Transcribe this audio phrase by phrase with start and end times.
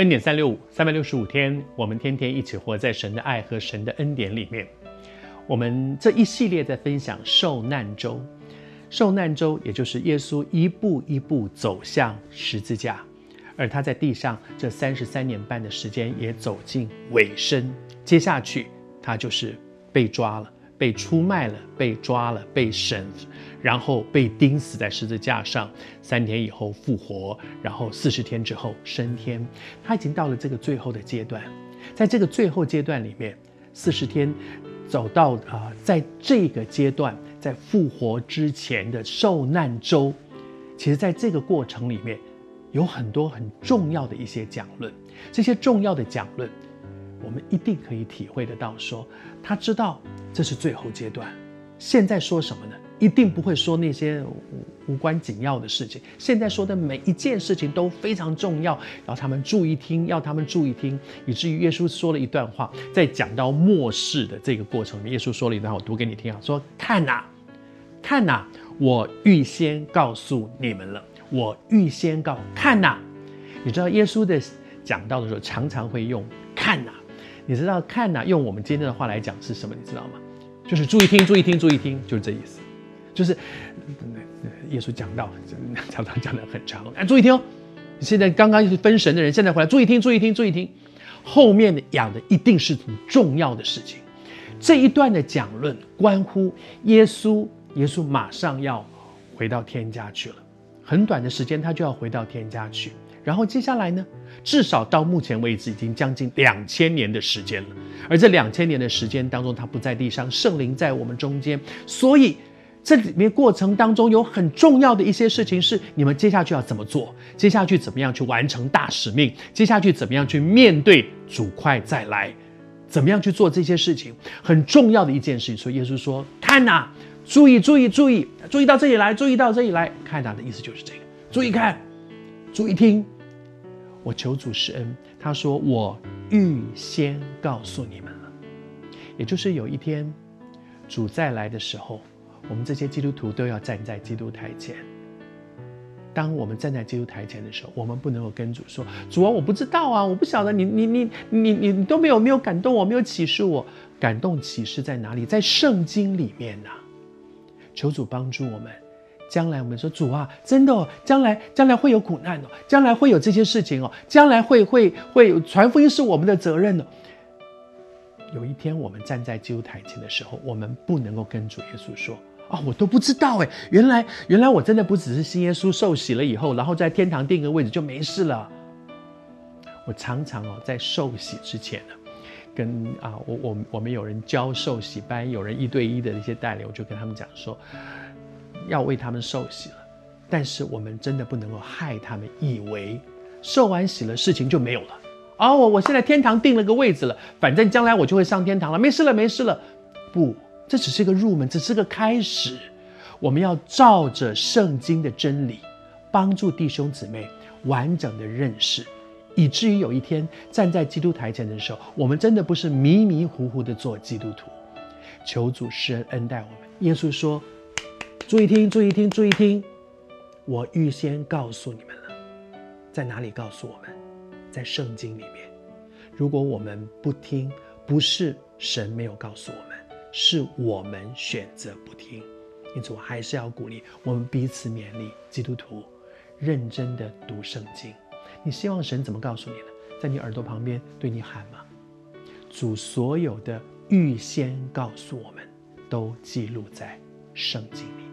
[0.00, 4.66] 恩典三六五，三百六十五天，我们天天一起活在神的爱和神的恩典里面。
[5.46, 8.18] 我们这一系列在分享受难周，
[8.88, 13.02] 受难周也就是耶稣一步一步走向十字架，
[13.58, 17.70] 而他在地上这三十三年半的时间也走进尾声。
[18.02, 18.68] 接下去
[19.02, 19.54] 他就是
[19.92, 20.50] 被抓了。
[20.80, 23.06] 被出卖了，被抓了，被审，
[23.60, 25.70] 然后被钉死在十字架上，
[26.00, 29.46] 三天以后复活，然后四十天之后升天。
[29.84, 31.42] 他已经到了这个最后的阶段，
[31.94, 33.36] 在这个最后阶段里面，
[33.74, 34.32] 四十天
[34.88, 40.14] 走到啊、在这个阶段，在复活之前的受难周，
[40.78, 42.18] 其实在这个过程里面，
[42.72, 44.90] 有很多很重要的一些讲论，
[45.30, 46.48] 这些重要的讲论。
[47.22, 49.06] 我们一定可以体会得到说，
[49.42, 50.00] 他知道
[50.32, 51.28] 这是最后阶段。
[51.78, 52.72] 现在说什么呢？
[52.98, 54.22] 一定不会说那些
[54.86, 56.02] 无关紧要的事情。
[56.18, 67.24] 现在说的每一件事情都非常重要，要他们注意听，要他们注意听，以至于耶稣说了一段话，在讲到末世的这个过程里面，耶稣说了一段话，我读给你听啊，说：“看呐，
[68.02, 68.44] 看呐，
[68.78, 72.98] 我预先告诉你们了，我预先告，看呐。”
[73.64, 74.38] 你知道耶稣的
[74.84, 76.22] 讲道的时候，常常会用
[76.54, 76.92] “看呐”。
[77.50, 79.74] 你知道看呐，用我们今天的话来讲是什么？
[79.74, 80.20] 你知道吗？
[80.68, 82.60] 就是注意听，注意听，注意听，就是这意思。
[83.12, 83.36] 就是
[84.70, 85.28] 耶稣讲道，
[85.90, 86.86] 常常讲的很长。
[86.94, 87.42] 哎，注意听哦！
[87.98, 90.68] 现在刚刚是分神的人，现在回来，注意听，注意听，注意听。
[91.24, 93.98] 后面的讲的一定是很重要的事情。
[94.60, 96.54] 这一段的讲论关乎
[96.84, 98.88] 耶稣，耶稣马上要
[99.34, 100.36] 回到天家去了。
[100.84, 102.92] 很短的时间，他就要回到天家去。
[103.22, 104.04] 然后接下来呢？
[104.42, 107.68] 至少到目前为止，已经将近两千年的时间了。
[108.08, 111.60] 而这两千年的时间当中，他不在地上，圣灵在我们中间。
[111.86, 112.36] 所以
[112.82, 117.14] 这里面过程当中有很重要的一些事情，是你们接下去要怎么做？
[117.36, 119.30] 接下去怎么样去完成大使命？
[119.52, 122.32] 接下去怎么样去面对主快再来？
[122.88, 124.14] 怎么样去做这些事情？
[124.42, 125.56] 很重要的一件事情。
[125.56, 126.86] 所以耶稣说：“看呐，
[127.26, 129.92] 注意，注意，注意，注意到这里来，注意到这里来。
[130.04, 131.78] 看呐的意思就是这个，注意看。”
[132.52, 133.04] 注意听，
[134.02, 134.96] 我求主施恩。
[135.20, 135.96] 他说：“我
[136.30, 138.32] 预先告诉你们了，
[139.16, 140.12] 也就是有一天
[140.88, 142.00] 主再来的时候，
[142.48, 144.74] 我们这些基督徒都要站在基督台前。
[146.12, 153.64] 当我们站在基督台前的时候，我们不能够跟主说：‘主啊，我不知道啊，我不晓得你你你你你都没有没有感动我，没有启示我。
[154.00, 155.24] 感动启示在哪里？
[155.24, 156.70] 在圣经里面呐、’
[157.74, 158.72] 求主帮助我们。”
[159.30, 166.84] 将来我们说主啊，真的哦，将来将来会有苦难哦，将来会有这些事情哦，将来会会会传福音是我们的责任哦。
[168.34, 172.16] 有一天我们站在基督台前的时候，我们不能够跟主耶稣说
[172.48, 178.48] 啊、哦，我都不知道哎，原来原来我真的不只是信耶稣受洗了以后，然后在天堂定个位置就没事了。
[179.86, 181.94] 我常常哦在受洗之前呢，
[182.54, 187.56] 跟啊我我我们有人教受洗班，有人一对一的一些带领，我就跟他们讲说。
[188.68, 189.76] 要为他们受洗了，
[190.28, 193.00] 但是我们真的不能够害他们，以为
[193.42, 194.88] 受完洗了事情就没有了。
[195.38, 199.58] 哦，我我现在天堂定了个位置了，反正将来我就会上天堂了，没事了，没事了。
[200.12, 200.36] 不，
[200.68, 202.58] 这只是个入门，只是个开始。
[203.18, 205.60] 我们要照着圣经的真理，
[206.10, 207.26] 帮助弟兄姊妹
[207.64, 208.84] 完整的认识，
[209.34, 214.50] 以至于有一天站在基督台前的时候，我们真的不是迷迷糊糊的做基督徒。
[215.24, 216.68] 求主施恩恩待我们。
[216.80, 217.42] 耶稣说。
[218.30, 219.60] 注意听，注意听，注意听！
[220.44, 222.14] 我预先告诉你们了，
[222.92, 223.90] 在哪里告诉我们？
[224.52, 225.50] 在圣经里面。
[226.12, 227.50] 如果我们不听，
[227.84, 229.76] 不是神没有告诉我们，
[230.12, 232.22] 是我们选择不听。
[232.76, 235.82] 因此，我还是要鼓励我们彼此勉励，基督徒
[236.38, 237.92] 认真的读圣经。
[238.44, 239.66] 你希望神怎么告诉你呢？
[240.00, 241.66] 在你耳朵旁边对你喊吗？
[242.48, 245.42] 主所有的预先告诉我们，
[245.88, 246.96] 都记录在
[247.34, 248.09] 圣经里。